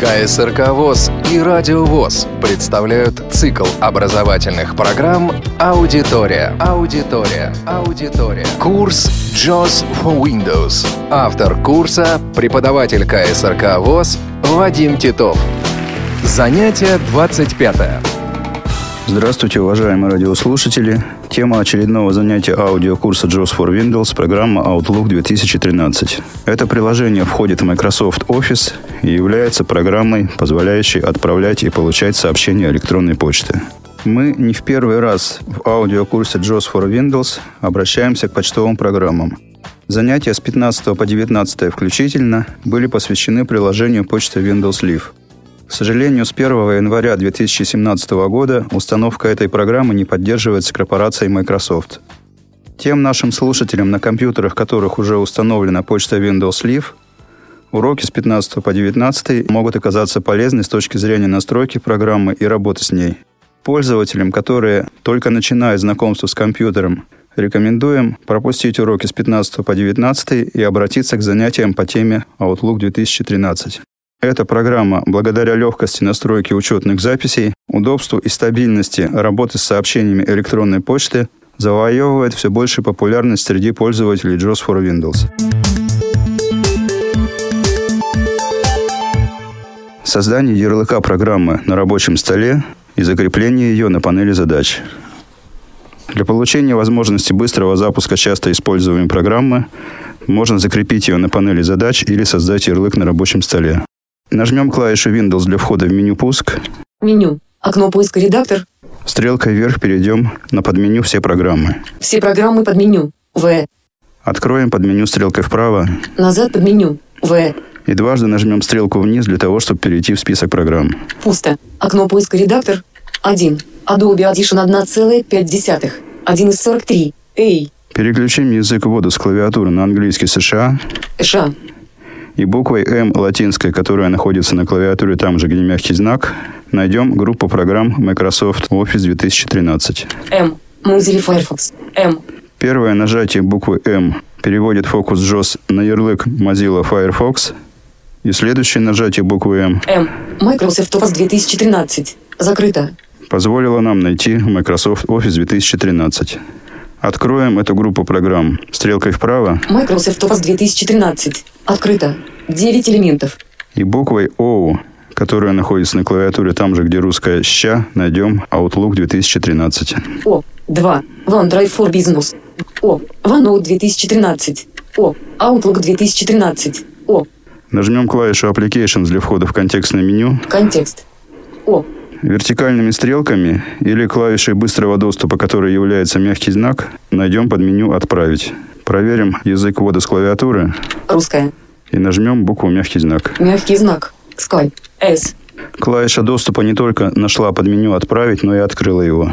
КСРК 0.00 0.70
ВОЗ 0.70 1.10
и 1.30 1.38
Радио 1.38 1.84
ВОЗ 1.84 2.26
представляют 2.40 3.22
цикл 3.30 3.66
образовательных 3.82 4.74
программ 4.74 5.30
«Аудитория». 5.58 6.56
Аудитория. 6.58 7.52
Аудитория. 7.66 8.46
Курс 8.58 9.10
JOS 9.34 9.84
for 10.02 10.18
Windows. 10.18 10.86
Автор 11.10 11.54
курса– 11.62 12.18
преподаватель 12.34 13.06
КСРК 13.06 13.76
ВОЗ 13.78 14.18
Вадим 14.44 14.96
Титов. 14.96 15.38
Занятие 16.24 16.98
25. 17.10 18.19
Здравствуйте, 19.12 19.60
уважаемые 19.60 20.12
радиослушатели. 20.12 21.04
Тема 21.30 21.58
очередного 21.58 22.12
занятия 22.12 22.54
аудиокурса 22.54 23.26
JOS 23.26 23.56
for 23.58 23.68
Windows– 23.68 24.14
программа 24.16 24.62
Outlook 24.62 25.08
2013. 25.08 26.20
Это 26.44 26.68
приложение 26.68 27.24
входит 27.24 27.60
в 27.60 27.64
Microsoft 27.64 28.22
Office 28.28 28.72
и 29.02 29.10
является 29.10 29.64
программой, 29.64 30.30
позволяющей 30.38 31.00
отправлять 31.00 31.64
и 31.64 31.70
получать 31.70 32.14
сообщения 32.14 32.70
электронной 32.70 33.16
почты. 33.16 33.60
Мы 34.04 34.32
не 34.38 34.54
в 34.54 34.62
первый 34.62 35.00
раз 35.00 35.40
в 35.44 35.68
аудиокурсе 35.68 36.38
JOS 36.38 36.66
for 36.72 36.88
Windows 36.88 37.40
обращаемся 37.60 38.28
к 38.28 38.32
почтовым 38.32 38.76
программам. 38.76 39.36
Занятия 39.88 40.32
с 40.32 40.38
15 40.38 40.96
по 40.96 41.04
19 41.04 41.72
включительно 41.72 42.46
были 42.64 42.86
посвящены 42.86 43.44
приложению 43.44 44.04
почты 44.04 44.38
Windows 44.38 44.84
Live– 44.84 45.02
к 45.70 45.72
сожалению, 45.72 46.26
с 46.26 46.32
1 46.32 46.50
января 46.78 47.16
2017 47.16 48.10
года 48.10 48.66
установка 48.72 49.28
этой 49.28 49.48
программы 49.48 49.94
не 49.94 50.04
поддерживается 50.04 50.74
корпорацией 50.74 51.30
Microsoft. 51.30 52.00
Тем 52.76 53.02
нашим 53.02 53.30
слушателям, 53.30 53.92
на 53.92 54.00
компьютерах 54.00 54.56
которых 54.56 54.98
уже 54.98 55.16
установлена 55.16 55.84
почта 55.84 56.16
Windows 56.16 56.64
Live, 56.64 56.86
уроки 57.70 58.04
с 58.04 58.10
15 58.10 58.64
по 58.64 58.72
19 58.72 59.48
могут 59.48 59.76
оказаться 59.76 60.20
полезны 60.20 60.64
с 60.64 60.68
точки 60.68 60.96
зрения 60.96 61.28
настройки 61.28 61.78
программы 61.78 62.32
и 62.32 62.44
работы 62.46 62.82
с 62.82 62.90
ней. 62.90 63.18
Пользователям, 63.62 64.32
которые 64.32 64.88
только 65.04 65.30
начинают 65.30 65.80
знакомство 65.80 66.26
с 66.26 66.34
компьютером, 66.34 67.04
рекомендуем 67.36 68.18
пропустить 68.26 68.80
уроки 68.80 69.06
с 69.06 69.12
15 69.12 69.64
по 69.64 69.76
19 69.76 70.52
и 70.52 70.62
обратиться 70.64 71.16
к 71.16 71.22
занятиям 71.22 71.74
по 71.74 71.86
теме 71.86 72.24
Outlook 72.40 72.78
2013. 72.78 73.82
Эта 74.22 74.44
программа, 74.44 75.02
благодаря 75.06 75.54
легкости 75.54 76.04
настройки 76.04 76.52
учетных 76.52 77.00
записей, 77.00 77.54
удобству 77.68 78.18
и 78.18 78.28
стабильности 78.28 79.08
работы 79.10 79.56
с 79.56 79.62
сообщениями 79.62 80.22
электронной 80.26 80.80
почты, 80.80 81.30
завоевывает 81.56 82.34
все 82.34 82.50
большую 82.50 82.84
популярность 82.84 83.46
среди 83.46 83.72
пользователей 83.72 84.36
JOS 84.36 84.58
for 84.66 84.84
Windows. 84.84 85.26
Создание 90.04 90.58
ярлыка 90.58 91.00
программы 91.00 91.62
на 91.64 91.74
рабочем 91.74 92.18
столе 92.18 92.62
и 92.96 93.02
закрепление 93.02 93.70
ее 93.70 93.88
на 93.88 94.02
панели 94.02 94.32
задач. 94.32 94.82
Для 96.08 96.26
получения 96.26 96.74
возможности 96.74 97.32
быстрого 97.32 97.74
запуска 97.76 98.18
часто 98.18 98.52
используемой 98.52 99.08
программы 99.08 99.64
можно 100.26 100.58
закрепить 100.58 101.08
ее 101.08 101.16
на 101.16 101.30
панели 101.30 101.62
задач 101.62 102.04
или 102.06 102.24
создать 102.24 102.66
ярлык 102.66 102.98
на 102.98 103.06
рабочем 103.06 103.40
столе. 103.40 103.82
Нажмем 104.30 104.70
клавишу 104.70 105.10
Windows 105.10 105.44
для 105.46 105.58
входа 105.58 105.86
в 105.86 105.92
меню 105.92 106.14
«Пуск». 106.14 106.60
Меню. 107.00 107.40
Окно 107.60 107.90
поиска 107.90 108.20
«Редактор». 108.20 108.64
Стрелкой 109.04 109.54
вверх 109.54 109.80
перейдем 109.80 110.30
на 110.52 110.62
подменю 110.62 111.02
«Все 111.02 111.20
программы». 111.20 111.82
Все 111.98 112.20
программы 112.20 112.62
под 112.62 112.76
меню. 112.76 113.10
В. 113.34 113.66
Откроем 114.22 114.70
подменю 114.70 115.06
стрелкой 115.06 115.42
вправо. 115.42 115.88
Назад 116.16 116.52
под 116.52 116.62
меню. 116.62 116.98
В. 117.22 117.54
И 117.86 117.94
дважды 117.94 118.28
нажмем 118.28 118.62
стрелку 118.62 119.00
вниз 119.00 119.24
для 119.24 119.36
того, 119.36 119.58
чтобы 119.58 119.80
перейти 119.80 120.14
в 120.14 120.20
список 120.20 120.48
программ. 120.48 120.94
Пусто. 121.24 121.56
Окно 121.80 122.06
поиска 122.06 122.36
«Редактор». 122.36 122.84
1. 123.22 123.58
Adobe 123.86 124.32
Audition 124.32 124.64
1,5. 124.64 125.92
1 126.24 126.48
из 126.48 126.60
43. 126.60 127.14
Эй. 127.34 127.72
Переключим 127.92 128.52
язык 128.52 128.86
ввода 128.86 129.10
с 129.10 129.18
клавиатуры 129.18 129.70
на 129.70 129.82
английский 129.82 130.26
США. 130.26 130.78
США 131.18 131.52
и 132.40 132.46
буквой 132.46 132.84
М 132.84 133.12
латинской, 133.14 133.70
которая 133.70 134.08
находится 134.08 134.56
на 134.56 134.64
клавиатуре 134.64 135.16
там 135.16 135.38
же, 135.38 135.46
где 135.46 135.60
мягкий 135.60 135.92
знак, 135.92 136.34
найдем 136.72 137.12
группу 137.12 137.48
программ 137.48 137.94
Microsoft 137.98 138.70
Office 138.70 139.02
2013. 139.02 140.06
М. 140.30 140.56
Mozilla 140.82 141.20
Firefox. 141.20 141.74
М. 141.96 142.20
Первое 142.58 142.94
нажатие 142.94 143.42
буквы 143.42 143.80
М 143.84 144.22
переводит 144.42 144.86
фокус 144.86 145.20
JOS 145.20 145.58
на 145.68 145.82
ярлык 145.82 146.26
Mozilla 146.26 146.82
Firefox, 146.82 147.52
и 148.22 148.32
следующее 148.32 148.80
нажатие 148.82 149.22
буквы 149.22 149.58
М. 149.58 149.82
М. 149.86 150.08
Microsoft 150.40 150.94
Office 150.94 151.12
2013. 151.12 152.16
Закрыто. 152.38 152.96
Позволило 153.28 153.80
нам 153.80 154.00
найти 154.00 154.38
Microsoft 154.38 155.04
Office 155.04 155.34
2013. 155.34 156.38
Откроем 157.00 157.58
эту 157.58 157.74
группу 157.74 158.04
программ. 158.04 158.58
Стрелкой 158.70 159.12
вправо. 159.12 159.60
Microsoft 159.68 160.22
Office 160.22 160.42
2013. 160.42 161.44
Открыто. 161.66 162.16
9 162.48 162.88
элементов. 162.88 163.38
И 163.74 163.84
буквой 163.84 164.30
O, 164.38 164.78
которая 165.14 165.52
находится 165.52 165.96
на 165.96 166.04
клавиатуре 166.04 166.52
там 166.52 166.74
же, 166.74 166.82
где 166.82 166.98
русская 166.98 167.42
«ща», 167.42 167.86
найдем 167.94 168.44
Outlook 168.50 168.94
2013. 168.94 169.94
О. 170.24 170.42
2. 170.68 171.02
OneDrive 171.26 171.72
for 171.76 171.90
Business. 171.90 172.34
О. 172.82 173.00
OneNote 173.22 173.62
2013. 173.62 174.68
О. 174.96 175.14
Outlook 175.38 175.80
2013. 175.80 176.84
О. 177.06 177.24
Нажмем 177.70 178.08
клавишу 178.08 178.48
Applications 178.48 179.04
для 179.04 179.20
входа 179.20 179.46
в 179.46 179.52
контекстное 179.52 180.02
меню. 180.02 180.40
Контекст. 180.48 181.04
О. 181.66 181.84
Вертикальными 182.22 182.90
стрелками 182.90 183.62
или 183.80 184.06
клавишей 184.06 184.54
быстрого 184.54 184.98
доступа, 184.98 185.38
которая 185.38 185.72
является 185.72 186.18
мягкий 186.18 186.50
знак, 186.50 186.88
найдем 187.10 187.48
под 187.48 187.60
меню 187.60 187.92
«Отправить». 187.92 188.52
Проверим 188.84 189.36
язык 189.44 189.80
ввода 189.80 190.00
с 190.00 190.06
клавиатуры. 190.06 190.74
Русская. 191.08 191.52
И 191.90 191.98
нажмем 191.98 192.44
букву 192.44 192.70
«Мягкий 192.70 193.00
знак». 193.00 193.40
Мягкий 193.40 193.76
знак. 193.76 194.14
Sky. 194.36 194.72
S. 195.00 195.34
Клавиша 195.78 196.22
доступа 196.22 196.62
не 196.62 196.74
только 196.74 197.10
нашла 197.18 197.52
под 197.52 197.66
меню 197.66 197.94
«Отправить», 197.94 198.42
но 198.42 198.54
и 198.54 198.58
открыла 198.58 199.02
его. 199.02 199.32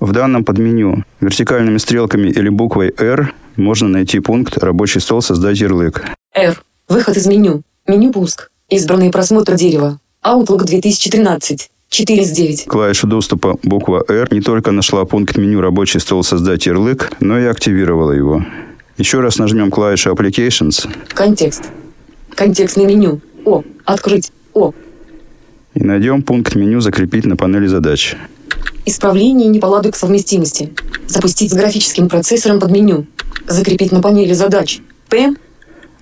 В 0.00 0.12
данном 0.12 0.44
подменю 0.44 1.04
вертикальными 1.20 1.78
стрелками 1.78 2.28
или 2.28 2.48
буквой 2.48 2.92
R 2.98 3.32
можно 3.56 3.88
найти 3.88 4.20
пункт 4.20 4.58
«Рабочий 4.58 5.00
стол. 5.00 5.22
Создать 5.22 5.60
ярлык». 5.60 6.04
R. 6.34 6.60
Выход 6.88 7.16
из 7.16 7.26
меню. 7.26 7.62
Меню 7.86 8.12
«Пуск». 8.12 8.50
Избранный 8.68 9.10
просмотр 9.10 9.54
дерева. 9.54 9.98
Outlook 10.24 10.64
2013. 10.64 11.70
4 11.88 12.22
из 12.22 12.30
9. 12.32 12.66
Клавиша 12.66 13.06
доступа 13.06 13.58
буква 13.62 14.04
R 14.08 14.28
не 14.32 14.40
только 14.40 14.72
нашла 14.72 15.04
пункт 15.04 15.36
меню 15.36 15.60
«Рабочий 15.60 16.00
стол. 16.00 16.22
Создать 16.24 16.66
ярлык», 16.66 17.12
но 17.20 17.38
и 17.38 17.44
активировала 17.44 18.12
его. 18.12 18.44
Еще 18.98 19.20
раз 19.20 19.38
нажмем 19.38 19.70
клавишу 19.70 20.10
Applications. 20.12 20.88
Контекст. 21.08 21.64
Контекстное 22.34 22.86
меню. 22.86 23.20
О. 23.44 23.62
Открыть. 23.84 24.32
О. 24.54 24.72
И 25.74 25.84
найдем 25.84 26.22
пункт 26.22 26.54
меню 26.54 26.80
«Закрепить 26.80 27.26
на 27.26 27.36
панели 27.36 27.66
задач». 27.66 28.16
Исправление 28.86 29.48
неполадок 29.48 29.96
совместимости. 29.96 30.72
Запустить 31.06 31.50
с 31.50 31.54
графическим 31.54 32.08
процессором 32.08 32.58
под 32.58 32.70
меню. 32.70 33.06
Закрепить 33.46 33.92
на 33.92 34.00
панели 34.00 34.32
задач. 34.32 34.80
П. 35.08 35.34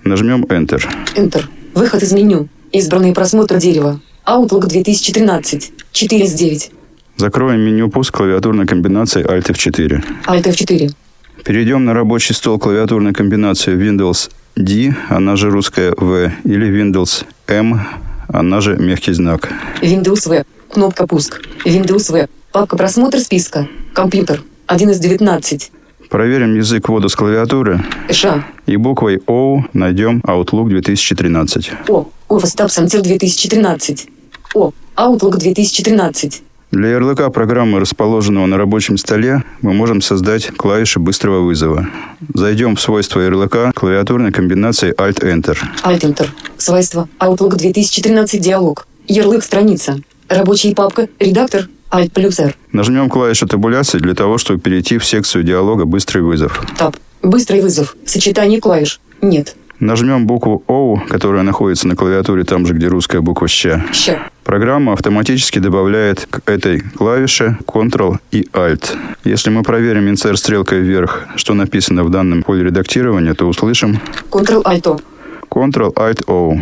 Нажмем 0.03 0.45
Enter. 0.45 0.81
Enter. 1.15 1.43
Выход 1.73 2.01
из 2.01 2.13
меню. 2.13 2.47
Избранный 2.71 3.13
просмотр 3.13 3.57
дерева. 3.57 3.99
Outlook 4.25 4.67
2013. 4.67 5.73
4 5.91 6.25
из 6.25 6.33
9. 6.33 6.71
Закроем 7.17 7.59
меню 7.59 7.89
пуск 7.89 8.15
клавиатурной 8.15 8.65
комбинацией 8.65 9.25
Alt 9.25 9.47
F4. 9.49 10.03
Alt 10.27 10.43
F4. 10.43 10.93
Перейдем 11.43 11.85
на 11.85 11.93
рабочий 11.93 12.33
стол 12.33 12.57
клавиатурной 12.57 13.13
комбинации 13.13 13.75
Windows 13.75 14.31
D, 14.55 14.95
она 15.09 15.35
же 15.35 15.49
русская 15.49 15.93
V, 15.97 16.31
или 16.43 16.67
Windows 16.67 17.25
M, 17.47 17.79
она 18.27 18.61
же 18.61 18.77
мягкий 18.77 19.13
знак. 19.13 19.49
Windows 19.81 20.27
V. 20.27 20.43
Кнопка 20.71 21.07
пуск. 21.07 21.41
Windows 21.65 22.11
V. 22.11 22.27
Папка 22.51 22.77
просмотр 22.77 23.19
списка. 23.19 23.67
Компьютер. 23.93 24.41
1 24.67 24.89
из 24.89 24.99
19. 24.99 25.71
Проверим 26.09 26.55
язык 26.55 26.87
ввода 26.89 27.09
с 27.09 27.15
клавиатуры. 27.15 27.83
Ша. 28.09 28.45
И 28.65 28.77
буквой 28.77 29.21
O 29.27 29.63
найдем 29.73 30.21
Outlook 30.21 30.69
2013. 30.69 31.71
О. 31.89 32.07
Office 32.29 32.55
Tabs 32.57 32.83
Until 32.83 33.01
2013. 33.01 34.07
О. 34.53 34.71
Outlook 34.95 35.37
2013. 35.37 36.43
Для 36.75 36.89
ярлыка 36.89 37.29
программы, 37.29 37.79
расположенного 37.79 38.47
на 38.47 38.57
рабочем 38.57 38.97
столе, 38.97 39.45
мы 39.61 39.71
можем 39.71 40.01
создать 40.01 40.47
клавиши 40.47 40.99
быстрого 40.99 41.39
вызова. 41.39 41.87
Зайдем 42.33 42.75
в 42.75 42.81
свойства 42.81 43.21
ярлыка 43.21 43.71
клавиатурной 43.73 44.33
комбинацией 44.33 44.91
Alt-Enter. 44.91 45.57
Alt-Enter. 45.85 46.27
Свойства. 46.57 47.07
Outlook 47.17 47.55
2013 47.55 48.41
диалог. 48.41 48.87
Ярлык 49.07 49.45
страница. 49.45 50.01
Рабочая 50.27 50.75
папка. 50.75 51.07
Редактор. 51.17 51.69
Alt 51.91 52.11
плюс 52.11 52.41
R. 52.41 52.53
Нажмем 52.73 53.09
клавишу 53.09 53.47
табуляции 53.47 53.99
для 53.99 54.13
того, 54.13 54.37
чтобы 54.37 54.59
перейти 54.59 54.97
в 54.97 55.05
секцию 55.05 55.45
диалога 55.45 55.85
«Быстрый 55.85 56.23
вызов». 56.23 56.61
Таб. 56.77 56.97
Быстрый 57.21 57.61
вызов. 57.61 57.95
Сочетание 58.05 58.59
клавиш. 58.59 58.99
Нет. 59.21 59.55
Нажмем 59.79 60.25
букву 60.25 60.63
O, 60.67 60.97
которая 61.09 61.43
находится 61.43 61.87
на 61.87 61.95
клавиатуре 61.95 62.43
там 62.43 62.65
же, 62.65 62.73
где 62.73 62.87
русская 62.87 63.21
буква 63.21 63.47
«щ». 63.47 63.83
Щ. 63.91 64.19
Программа 64.43 64.93
автоматически 64.93 65.59
добавляет 65.59 66.27
к 66.29 66.49
этой 66.49 66.79
клавише 66.79 67.57
Ctrl 67.65 68.17
и 68.31 68.43
Alt. 68.53 68.95
Если 69.23 69.49
мы 69.49 69.63
проверим 69.63 70.07
инсерт 70.09 70.39
стрелкой 70.39 70.79
вверх, 70.79 71.25
что 71.35 71.53
написано 71.53 72.03
в 72.03 72.09
данном 72.09 72.43
поле 72.43 72.63
редактирования, 72.63 73.33
то 73.33 73.45
услышим 73.45 73.99
Ctrl-Alt-O. 74.31 75.01
Ctrl-Alt-O. 75.49 76.61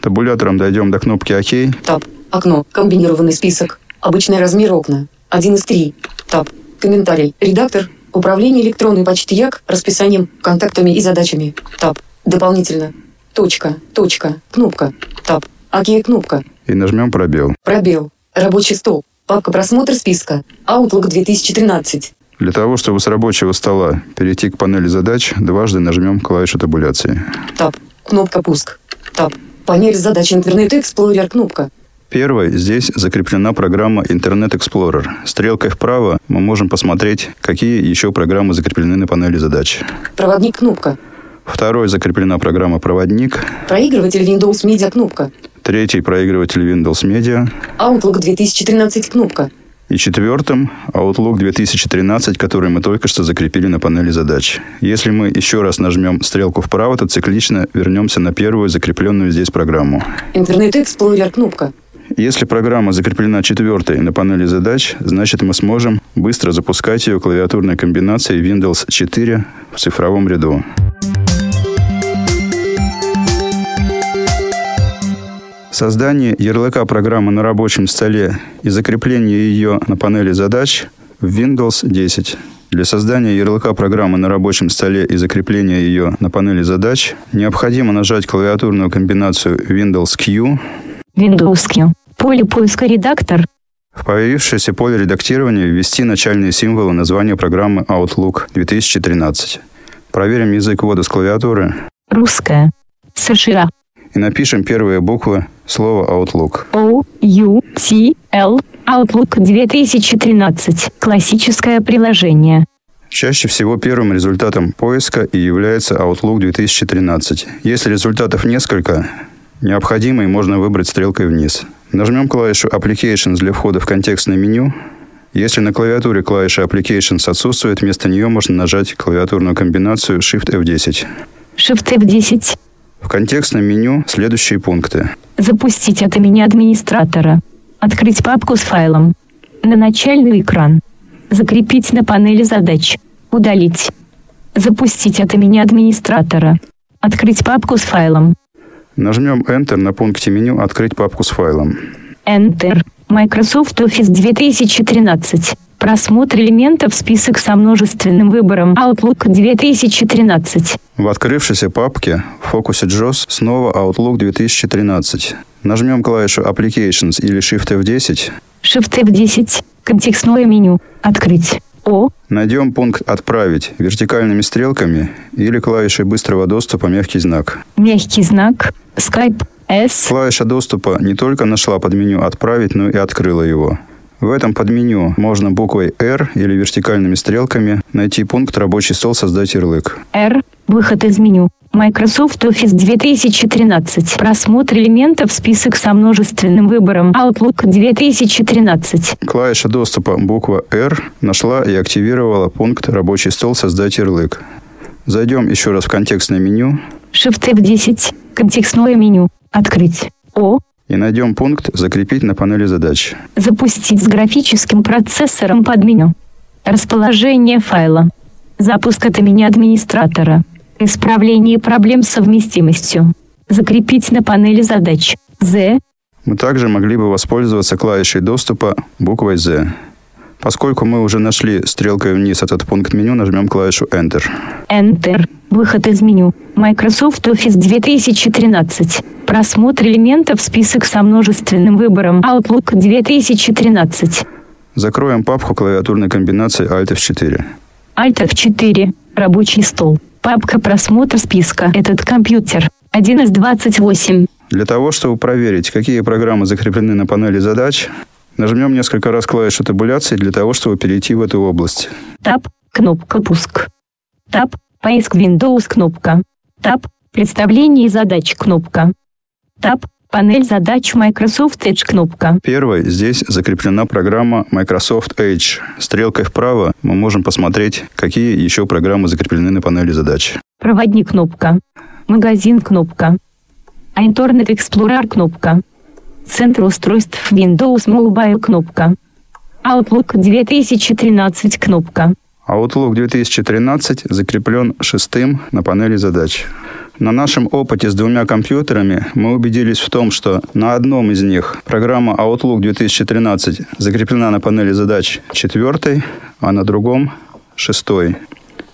Табулятором 0.00 0.56
дойдем 0.56 0.90
до 0.90 0.98
кнопки 0.98 1.32
ОК. 1.32 1.74
Таб. 1.84 2.04
Окно. 2.30 2.64
Комбинированный 2.72 3.32
список. 3.32 3.80
Обычный 4.00 4.38
размер 4.38 4.72
окна. 4.72 5.08
1 5.30 5.54
из 5.54 5.64
3. 5.64 5.94
Таб. 6.28 6.48
Комментарий. 6.78 7.34
Редактор. 7.40 7.90
Управление 8.12 8.64
электронной 8.64 9.04
почты 9.04 9.34
Як. 9.34 9.62
Расписанием, 9.66 10.28
контактами 10.42 10.94
и 10.94 11.00
задачами. 11.00 11.54
Таб. 11.78 11.98
Дополнительно. 12.26 12.92
Точка. 13.34 13.76
Точка. 13.94 14.36
Кнопка. 14.50 14.92
Таб. 15.24 15.46
ОК. 15.70 15.86
Кнопка. 16.04 16.42
И 16.66 16.74
нажмем 16.74 17.10
пробел. 17.12 17.54
Пробел. 17.62 18.10
Рабочий 18.34 18.74
стол. 18.74 19.04
Папка 19.26 19.52
просмотр 19.52 19.94
списка. 19.94 20.42
Outlook 20.66 21.08
2013. 21.08 22.14
Для 22.38 22.52
того, 22.52 22.76
чтобы 22.76 23.00
с 23.00 23.06
рабочего 23.06 23.52
стола 23.52 24.02
перейти 24.16 24.50
к 24.50 24.58
панели 24.58 24.88
задач, 24.88 25.32
дважды 25.38 25.78
нажмем 25.78 26.20
клавишу 26.20 26.58
табуляции. 26.58 27.22
Таб. 27.56 27.76
Кнопка 28.04 28.42
пуск. 28.42 28.78
Таб. 29.14 29.32
Панель 29.64 29.94
задач 29.94 30.32
Internet 30.32 30.70
Explorer. 30.70 31.28
Кнопка. 31.28 31.70
Первой 32.10 32.56
здесь 32.56 32.90
закреплена 32.94 33.52
программа 33.52 34.02
Internet 34.02 34.50
Explorer. 34.50 35.06
Стрелкой 35.24 35.70
вправо 35.70 36.18
мы 36.28 36.40
можем 36.40 36.68
посмотреть, 36.68 37.30
какие 37.40 37.84
еще 37.84 38.12
программы 38.12 38.54
закреплены 38.54 38.96
на 38.96 39.06
панели 39.06 39.36
задач. 39.36 39.80
Проводник. 40.16 40.58
Кнопка. 40.58 40.98
Второй 41.46 41.88
закреплена 41.88 42.38
программа 42.38 42.78
«Проводник». 42.78 43.44
Проигрыватель 43.68 44.22
Windows 44.22 44.64
Media. 44.64 44.90
Кнопка. 44.90 45.30
Третий 45.62 46.00
проигрыватель 46.00 46.62
Windows 46.62 47.04
Media. 47.04 47.48
Outlook 47.78 48.18
2013. 48.20 49.08
Кнопка. 49.08 49.50
И 49.88 49.96
четвертым 49.96 50.70
Outlook 50.92 51.38
2013, 51.38 52.36
который 52.36 52.70
мы 52.70 52.82
только 52.82 53.06
что 53.06 53.22
закрепили 53.22 53.68
на 53.68 53.78
панели 53.78 54.10
задач. 54.10 54.60
Если 54.80 55.10
мы 55.10 55.28
еще 55.28 55.62
раз 55.62 55.78
нажмем 55.78 56.20
стрелку 56.22 56.60
вправо, 56.60 56.96
то 56.96 57.06
циклично 57.06 57.66
вернемся 57.72 58.20
на 58.20 58.32
первую 58.32 58.68
закрепленную 58.68 59.30
здесь 59.30 59.50
программу. 59.50 60.02
Internet 60.34 60.72
Explorer. 60.72 61.30
Кнопка. 61.30 61.72
Если 62.16 62.44
программа 62.44 62.92
закреплена 62.92 63.42
четвертой 63.42 63.98
на 63.98 64.12
панели 64.12 64.44
задач, 64.44 64.96
значит 65.00 65.42
мы 65.42 65.54
сможем 65.54 66.00
быстро 66.14 66.52
запускать 66.52 67.06
ее 67.06 67.20
клавиатурной 67.20 67.76
комбинацией 67.76 68.42
Windows 68.42 68.86
4 68.88 69.44
в 69.72 69.78
цифровом 69.78 70.28
ряду. 70.28 70.64
Создание 75.76 76.34
ярлыка 76.38 76.86
программы 76.86 77.32
на 77.32 77.42
рабочем 77.42 77.86
столе 77.86 78.38
и 78.62 78.70
закрепление 78.70 79.36
ее 79.36 79.78
на 79.86 79.98
панели 79.98 80.32
задач 80.32 80.86
в 81.20 81.26
Windows 81.26 81.86
10. 81.86 82.38
Для 82.70 82.86
создания 82.86 83.36
ярлыка 83.36 83.74
программы 83.74 84.16
на 84.16 84.30
рабочем 84.30 84.70
столе 84.70 85.04
и 85.04 85.18
закрепления 85.18 85.80
ее 85.80 86.16
на 86.18 86.30
панели 86.30 86.62
задач 86.62 87.14
необходимо 87.34 87.92
нажать 87.92 88.26
клавиатурную 88.26 88.90
комбинацию 88.90 89.58
Windows 89.68 90.16
Q 90.16 90.58
Windows 91.14 91.68
Q. 91.68 91.92
Поле 92.16 92.46
поиска 92.46 92.86
редактор. 92.86 93.44
В 93.94 94.02
появившееся 94.02 94.72
поле 94.72 94.96
редактирования 94.96 95.66
ввести 95.66 96.04
начальные 96.04 96.52
символы 96.52 96.94
названия 96.94 97.36
программы 97.36 97.82
Outlook 97.82 98.44
2013. 98.54 99.60
Проверим 100.10 100.52
язык 100.52 100.82
ввода 100.82 101.02
с 101.02 101.08
клавиатуры 101.08 101.74
Русская. 102.10 102.70
США. 103.12 103.68
И 104.16 104.18
напишем 104.18 104.64
первые 104.64 105.00
буквы 105.00 105.46
слова 105.66 106.08
Outlook. 106.10 106.64
O 106.72 107.02
U 107.20 107.62
T 107.74 108.14
L 108.32 108.60
Outlook 108.86 109.38
2013. 109.38 110.88
Классическое 110.98 111.80
приложение. 111.80 112.64
Чаще 113.10 113.46
всего 113.46 113.76
первым 113.76 114.14
результатом 114.14 114.72
поиска 114.72 115.22
и 115.24 115.38
является 115.38 115.94
Outlook 115.96 116.38
2013. 116.40 117.46
Если 117.62 117.90
результатов 117.90 118.44
несколько, 118.44 119.06
необходимый 119.60 120.26
можно 120.26 120.58
выбрать 120.58 120.88
стрелкой 120.88 121.26
вниз. 121.26 121.64
Нажмем 121.92 122.26
клавишу 122.26 122.68
Applications 122.68 123.36
для 123.36 123.52
входа 123.52 123.80
в 123.80 123.86
контекстное 123.86 124.36
меню. 124.36 124.72
Если 125.34 125.60
на 125.60 125.74
клавиатуре 125.74 126.22
клавиша 126.22 126.62
Applications 126.62 127.28
отсутствует, 127.28 127.82
вместо 127.82 128.08
нее 128.08 128.28
можно 128.28 128.54
нажать 128.54 128.94
клавиатурную 128.94 129.54
комбинацию 129.54 130.20
Shift 130.20 130.50
F10. 130.50 131.06
Shift 131.56 131.98
F10. 131.98 132.56
В 133.06 133.08
контекстном 133.08 133.62
меню 133.62 134.02
следующие 134.08 134.58
пункты. 134.58 135.10
Запустить 135.38 136.02
от 136.02 136.16
имени 136.16 136.40
администратора. 136.40 137.38
Открыть 137.78 138.20
папку 138.24 138.56
с 138.56 138.62
файлом. 138.62 139.14
На 139.62 139.76
начальный 139.76 140.40
экран. 140.40 140.80
Закрепить 141.30 141.92
на 141.92 142.02
панели 142.02 142.42
задач. 142.42 142.98
Удалить. 143.30 143.92
Запустить 144.56 145.20
от 145.20 145.32
имени 145.34 145.60
администратора. 145.60 146.58
Открыть 146.98 147.44
папку 147.44 147.76
с 147.76 147.82
файлом. 147.82 148.34
Нажмем 148.96 149.42
Enter 149.42 149.76
на 149.76 149.92
пункте 149.92 150.32
меню 150.32 150.58
«Открыть 150.58 150.96
папку 150.96 151.22
с 151.22 151.28
файлом». 151.28 151.78
Enter. 152.24 152.82
Microsoft 153.08 153.80
Office 153.80 154.10
2013. 154.10 155.56
Просмотр 155.78 156.36
элементов 156.38 156.94
список 156.94 157.38
со 157.38 157.54
множественным 157.54 158.30
выбором 158.30 158.74
Outlook 158.74 159.28
2013. 159.28 160.76
В 160.96 161.08
открывшейся 161.08 161.68
папке 161.70 162.24
в 162.40 162.48
фокусе 162.48 162.86
JOS 162.86 163.26
снова 163.28 163.72
Outlook 163.72 164.16
2013. 164.16 165.34
Нажмем 165.62 166.02
клавишу 166.02 166.42
Applications 166.42 167.20
или 167.20 167.38
Shift 167.38 167.68
F10. 167.68 168.32
Shift 168.62 169.02
F10. 169.02 169.62
Контекстное 169.84 170.46
меню. 170.46 170.78
Открыть. 171.02 171.60
О. 171.84 172.08
Найдем 172.28 172.72
пункт 172.72 173.02
«Отправить» 173.08 173.72
вертикальными 173.78 174.40
стрелками 174.40 175.10
или 175.36 175.60
клавишей 175.60 176.04
быстрого 176.04 176.48
доступа 176.48 176.86
мягкий 176.86 177.20
знак. 177.20 177.60
Мягкий 177.76 178.22
знак. 178.22 178.72
Skype. 178.96 179.44
S. 179.68 180.06
Клавиша 180.08 180.44
доступа 180.44 180.96
не 181.00 181.14
только 181.14 181.44
нашла 181.44 181.78
под 181.78 181.94
меню 181.94 182.22
«Отправить», 182.24 182.74
но 182.74 182.88
и 182.88 182.96
открыла 182.96 183.42
его. 183.42 183.78
В 184.20 184.30
этом 184.30 184.54
подменю 184.54 185.14
можно 185.16 185.50
буквой 185.50 185.92
R 185.98 186.30
или 186.34 186.54
вертикальными 186.54 187.14
стрелками 187.14 187.80
найти 187.92 188.24
пункт 188.24 188.56
«Рабочий 188.56 188.94
стол. 188.94 189.14
Создать 189.14 189.54
ярлык». 189.54 189.98
R. 190.12 190.42
Выход 190.66 191.04
из 191.04 191.18
меню. 191.18 191.48
Microsoft 191.72 192.42
Office 192.44 192.72
2013. 192.72 194.16
Просмотр 194.16 194.76
элементов 194.76 195.30
список 195.30 195.76
со 195.76 195.92
множественным 195.92 196.68
выбором 196.68 197.12
Outlook 197.12 197.66
2013. 197.66 199.18
Клавиша 199.26 199.68
доступа 199.68 200.16
буква 200.16 200.64
R 200.70 201.12
нашла 201.20 201.62
и 201.62 201.74
активировала 201.74 202.48
пункт 202.48 202.88
«Рабочий 202.88 203.30
стол. 203.30 203.54
Создать 203.54 203.98
ярлык». 203.98 204.42
Зайдем 205.04 205.48
еще 205.48 205.70
раз 205.72 205.84
в 205.84 205.88
контекстное 205.88 206.38
меню 206.38 206.80
Shift 207.12 207.50
F10. 207.50 208.14
Контекстное 208.34 208.94
меню. 208.94 209.28
Открыть. 209.50 210.10
О. 210.34 210.58
и 210.88 210.96
найдем 210.96 211.34
пункт 211.34 211.70
«Закрепить 211.74 212.22
на 212.22 212.34
панели 212.34 212.66
задач». 212.66 213.14
Запустить 213.34 214.02
с 214.02 214.06
графическим 214.06 214.82
процессором 214.82 215.64
под 215.64 215.84
меню. 215.84 216.12
Расположение 216.64 217.60
файла. 217.60 218.08
Запуск 218.58 219.04
от 219.06 219.18
имени 219.18 219.42
администратора. 219.44 220.42
Исправление 220.78 221.58
проблем 221.58 222.02
с 222.02 222.08
совместимостью. 222.08 223.12
Закрепить 223.48 224.10
на 224.12 224.22
панели 224.22 224.62
задач. 224.62 225.16
Z. 225.40 225.78
Мы 226.24 226.36
также 226.36 226.68
могли 226.68 226.96
бы 226.96 227.10
воспользоваться 227.10 227.76
клавишей 227.76 228.20
доступа 228.20 228.74
буквой 228.98 229.36
Z. 229.36 229.72
Поскольку 230.40 230.84
мы 230.84 231.02
уже 231.02 231.18
нашли 231.18 231.64
стрелкой 231.64 232.14
вниз 232.14 232.42
этот 232.42 232.64
пункт 232.64 232.92
меню, 232.94 233.14
нажмем 233.14 233.48
клавишу 233.48 233.86
Enter. 233.86 234.22
Enter. 234.68 235.28
Выход 235.50 235.86
из 235.86 236.02
меню. 236.02 236.34
Microsoft 236.56 237.26
Office 237.28 237.54
2013. 237.54 239.04
Просмотр 239.26 239.84
элементов 239.84 240.40
список 240.40 240.86
со 240.86 241.02
множественным 241.02 241.76
выбором 241.76 242.20
Outlook 242.20 242.74
2013. 242.74 244.26
Закроем 244.74 245.22
папку 245.22 245.54
клавиатурной 245.54 246.08
комбинации 246.08 246.66
Alt 246.66 246.94
F4. 246.94 247.44
Alt 247.96 248.26
F4. 248.26 248.94
Рабочий 249.14 249.62
стол. 249.62 249.98
Папка 250.22 250.58
просмотр 250.58 251.18
списка. 251.18 251.70
Этот 251.74 252.02
компьютер. 252.02 252.70
1 252.90 253.20
из 253.20 253.30
28. 253.30 254.26
Для 254.48 254.64
того, 254.64 254.92
чтобы 254.92 255.18
проверить, 255.18 255.70
какие 255.70 256.00
программы 256.00 256.46
закреплены 256.46 256.94
на 256.94 257.04
панели 257.04 257.38
задач, 257.38 257.90
нажмем 258.38 258.72
несколько 258.72 259.12
раз 259.12 259.26
клавишу 259.26 259.62
табуляции 259.62 260.16
для 260.16 260.32
того, 260.32 260.54
чтобы 260.54 260.78
перейти 260.78 261.14
в 261.14 261.20
эту 261.20 261.38
область. 261.42 261.90
Таб. 262.22 262.48
Кнопка 262.72 263.20
пуск. 263.20 263.68
Таб. 264.30 264.56
Поиск 264.80 265.14
Windows 265.14 265.68
кнопка. 265.68 266.22
Таб. 266.66 266.88
Представление 267.12 267.88
задач 267.88 268.34
кнопка. 268.34 268.92
Таб. 269.60 269.86
Панель 270.10 270.42
задач 270.42 270.96
Microsoft 270.96 271.64
Edge 271.64 271.86
кнопка. 271.86 272.40
Первой 272.42 272.90
здесь 272.90 273.22
закреплена 273.28 273.86
программа 273.86 274.46
Microsoft 274.50 275.14
Edge. 275.16 275.60
Стрелкой 275.78 276.24
вправо 276.24 276.72
мы 276.82 276.96
можем 276.96 277.22
посмотреть, 277.22 277.84
какие 277.94 278.36
еще 278.36 278.66
программы 278.66 279.06
закреплены 279.06 279.52
на 279.52 279.62
панели 279.62 279.92
задач. 279.92 280.34
Проводник 280.58 281.10
кнопка. 281.10 281.60
Магазин 282.08 282.60
кнопка. 282.60 283.16
Internet 283.94 284.48
Explorer 284.48 285.06
кнопка. 285.06 285.60
Центр 286.26 286.64
устройств 286.64 287.30
Windows 287.30 287.86
Mobile 287.86 288.40
кнопка. 288.40 288.96
Outlook 289.62 290.16
2013 290.16 291.58
кнопка. 291.58 292.14
Outlook 292.48 292.94
2013 292.94 294.04
закреплен 294.08 294.74
шестым 294.80 295.40
на 295.50 295.64
панели 295.64 295.96
задач. 295.96 296.46
На 297.00 297.10
нашем 297.10 297.48
опыте 297.50 297.90
с 297.90 297.94
двумя 297.94 298.24
компьютерами 298.24 299.06
мы 299.14 299.34
убедились 299.34 299.80
в 299.80 299.90
том, 299.90 300.12
что 300.12 300.40
на 300.54 300.74
одном 300.74 301.10
из 301.10 301.22
них 301.22 301.56
программа 301.64 302.14
Outlook 302.14 302.60
2013 302.60 303.62
закреплена 303.78 304.30
на 304.30 304.40
панели 304.40 304.70
задач 304.70 305.20
четвертой, 305.32 306.04
а 306.40 306.52
на 306.52 306.64
другом 306.64 307.12
шестой. 307.56 308.16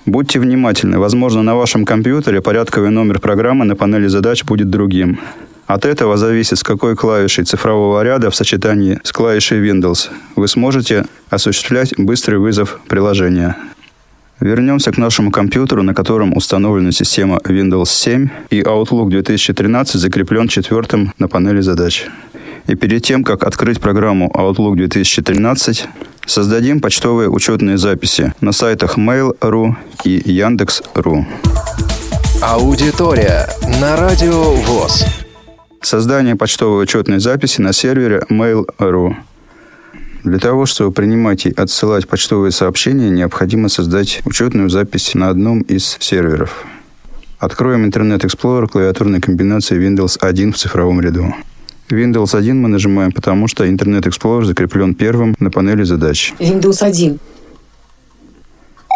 Будьте 0.05 0.39
внимательны, 0.39 0.99
возможно, 0.99 1.43
на 1.43 1.55
вашем 1.55 1.87
компьютере 1.87 2.43
порядковый 2.43 2.91
номер 2.91 3.21
программы 3.21 3.65
на 3.65 3.75
панели 3.75 4.07
задач 4.07 4.45
будет 4.45 4.69
другим. 4.69 5.19
От 5.73 5.87
этого 5.87 6.19
зависит, 6.19 6.59
с 6.59 6.63
какой 6.63 6.95
клавишей 6.97 7.45
цифрового 7.45 8.03
ряда 8.03 8.29
в 8.31 8.35
сочетании 8.35 9.01
с 9.05 9.11
клавишей 9.11 9.67
Windows 9.67 10.11
вы 10.37 10.47
сможете 10.47 11.07
осуществлять 11.31 11.95
быстрый 11.97 12.39
вызов 12.39 12.79
приложения. 12.89 13.57
Вернемся 14.39 14.93
к 14.93 14.99
нашему 14.99 15.31
компьютеру, 15.31 15.83
на 15.83 15.95
котором 15.95 16.37
установлена 16.37 16.93
система 16.93 17.39
Windows 17.39 17.87
7 17.87 18.29
и 18.51 18.61
Outlook 18.61 19.09
2013 19.09 19.99
закреплен 19.99 20.47
четвертым 20.47 21.15
на 21.19 21.27
панели 21.27 21.63
задач. 21.63 22.05
И 22.67 22.75
перед 22.75 23.03
тем, 23.03 23.25
как 23.25 23.43
открыть 23.43 23.81
программу 23.81 24.31
Outlook 24.35 24.77
2013, 24.77 25.89
создадим 26.27 26.83
почтовые 26.83 27.31
учетные 27.31 27.79
записи 27.79 28.35
на 28.43 28.53
сайтах 28.53 28.99
Mail.ru 28.99 29.75
и 30.05 30.23
Яндекс.ру. 30.27 31.27
Аудитория 32.43 33.49
на 33.81 33.97
Радио 33.97 34.53
ВОЗ. 34.53 35.07
Создание 35.83 36.37
почтовой 36.37 36.85
учетной 36.85 37.19
записи 37.19 37.61
на 37.61 37.73
сервере 37.73 38.23
Mail.ru. 38.31 39.17
Для 40.23 40.39
того, 40.39 40.65
чтобы 40.65 40.93
принимать 40.93 41.45
и 41.47 41.53
отсылать 41.53 42.07
почтовые 42.07 42.53
сообщения, 42.53 43.11
необходимо 43.11 43.69
создать 43.69 44.23
учетную 44.25 44.71
запись 44.71 45.15
на 45.15 45.29
одном 45.29 45.63
из 45.63 45.97
серверов. 45.99 46.65
Откроем 47.41 47.85
Internet 47.85 48.21
Explorer 48.21 48.69
клавиатурной 48.69 49.21
комбинации 49.21 49.77
Windows 49.77 50.17
1 50.21 50.53
в 50.53 50.57
цифровом 50.57 51.01
ряду. 51.01 51.35
Windows 51.91 52.39
1 52.39 52.57
мы 52.57 52.69
нажимаем, 52.69 53.11
потому 53.11 53.49
что 53.49 53.67
Internet 53.67 54.03
Explorer 54.03 54.45
закреплен 54.45 54.95
первым 54.95 55.35
на 55.41 55.51
панели 55.51 55.83
задач. 55.83 56.33
Windows 56.39 56.81
1. 56.81 57.19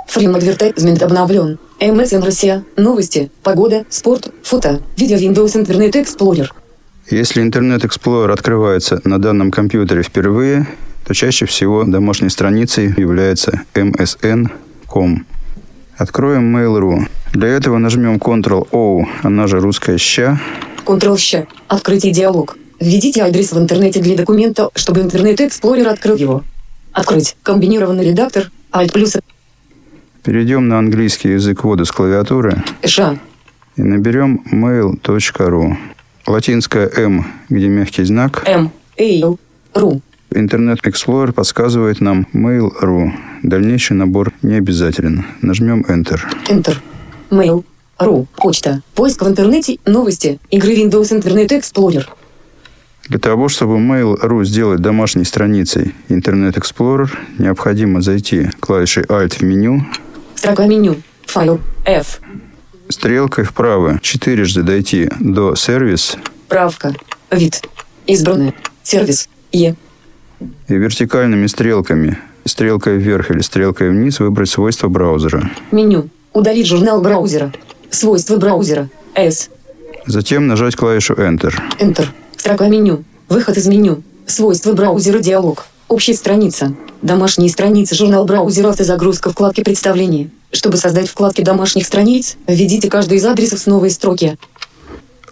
Фрим 0.07 0.37
адвертайзмент 0.37 1.02
обновлен. 1.02 1.59
MSN 1.81 2.25
Россия. 2.25 2.64
Новости. 2.76 3.33
Погода. 3.43 3.85
Спорт. 3.90 4.33
Фото. 4.45 4.81
Видео 4.97 5.16
Windows 5.16 5.61
Internet 5.61 5.93
Explorer. 5.95 6.49
Если 7.08 7.44
Internet 7.44 7.82
Explorer 7.82 8.32
открывается 8.32 9.00
на 9.04 9.20
данном 9.20 9.52
компьютере 9.52 10.02
впервые, 10.02 10.66
то 11.04 11.14
чаще 11.14 11.46
всего 11.46 11.84
домашней 11.84 12.30
страницей 12.30 12.92
является 12.96 13.62
msn.com. 13.75 15.25
Откроем 15.96 16.56
Mail.ru. 16.56 17.06
Для 17.32 17.48
этого 17.48 17.78
нажмем 17.78 18.16
Ctrl-O, 18.16 19.04
она 19.22 19.46
же 19.46 19.60
русская 19.60 19.98
ща. 19.98 20.40
Ctrl-щ. 20.84 21.46
Открытие 21.68 22.12
диалог. 22.12 22.56
Введите 22.80 23.22
адрес 23.22 23.52
в 23.52 23.58
интернете 23.58 24.00
для 24.00 24.16
документа, 24.16 24.70
чтобы 24.75 25.00
Internet 25.02 25.36
Explorer 25.36 25.86
открыл 25.86 26.16
его. 26.16 26.44
Открыть. 26.92 27.36
Комбинированный 27.44 28.04
редактор. 28.04 28.50
Alt 28.72 28.92
плюс 28.92 29.16
Перейдем 30.25 30.66
на 30.66 30.78
английский 30.78 31.28
язык 31.30 31.62
ввода 31.62 31.84
с 31.84 31.92
клавиатуры 31.92 32.64
Ша. 32.84 33.16
и 33.76 33.82
наберем 33.82 34.42
mail.ru. 34.50 35.76
Латинская 36.26 36.90
М, 36.97 37.26
где 37.49 37.68
мягкий 37.68 38.04
знак. 38.04 38.42
М. 38.47 38.71
Эйл. 38.97 39.38
Ру. 39.75 40.00
Интернет 40.35 40.78
Explorer 40.85 41.33
подсказывает 41.33 42.00
нам 42.00 42.26
Mail.ru. 42.33 43.11
Дальнейший 43.42 43.97
набор 43.97 44.33
не 44.42 44.54
обязателен. 44.56 45.25
Нажмем 45.40 45.83
Enter. 45.88 46.21
Enter. 46.49 46.76
Mail. 47.30 47.64
Ру. 47.99 48.26
Почта. 48.37 48.83
Поиск 48.95 49.23
в 49.23 49.28
интернете. 49.28 49.78
Новости. 49.87 50.38
Игры 50.50 50.75
Windows 50.75 51.12
Internet 51.12 51.49
Explorer. 51.50 52.04
Для 53.09 53.18
того, 53.21 53.49
чтобы 53.49 53.76
Mail.ru 53.78 54.45
сделать 54.45 54.80
домашней 54.80 55.25
страницей 55.25 55.95
Internet 56.09 56.54
Explorer, 56.54 57.09
необходимо 57.38 58.00
зайти 58.02 58.50
клавишей 58.59 59.04
Alt 59.04 59.38
в 59.38 59.42
меню, 59.42 59.87
Строка 60.35 60.66
меню. 60.66 60.97
Файл. 61.26 61.61
F. 61.85 62.21
стрелкой 62.88 63.45
вправо 63.45 63.99
четырежды 64.02 64.62
дойти 64.62 65.09
до 65.21 65.55
сервис 65.55 66.16
Правка. 66.49 66.95
Вид. 67.31 67.62
Избранное. 68.07 68.55
Сервис. 68.83 69.28
Е. 69.52 69.75
и 70.69 70.75
вертикальными 70.75 71.47
стрелками, 71.47 72.19
стрелкой 72.45 72.99
вверх 72.99 73.31
или 73.31 73.40
стрелкой 73.40 73.90
вниз, 73.90 74.21
выбрать 74.21 74.50
свойства 74.50 74.88
браузера. 74.88 75.50
Меню. 75.73 76.09
Удалить 76.33 76.66
журнал 76.66 77.00
браузера. 77.00 77.52
Свойства 77.90 78.37
браузера. 78.37 78.88
S. 79.14 79.50
Затем 80.07 80.47
нажать 80.47 80.76
клавишу 80.76 81.14
Enter. 81.14 81.55
Enter. 81.81 82.07
Строка 82.37 82.69
меню. 82.69 83.02
Выход 83.28 83.57
из 83.57 83.66
меню. 83.66 84.02
Свойства 84.26 84.73
браузера 84.73 85.19
диалог. 85.19 85.66
Общая 85.88 86.14
страница. 86.14 86.75
Домашние 87.02 87.50
страницы 87.50 87.95
журнал 87.95 88.25
браузера 88.25 88.69
автозагрузка 88.69 89.31
вкладки 89.31 89.62
представления. 89.62 90.31
Чтобы 90.56 90.78
создать 90.78 91.06
вкладки 91.06 91.42
домашних 91.42 91.84
страниц, 91.84 92.38
введите 92.46 92.88
каждый 92.88 93.18
из 93.18 93.26
адресов 93.26 93.58
с 93.58 93.66
новой 93.66 93.90
строки. 93.90 94.38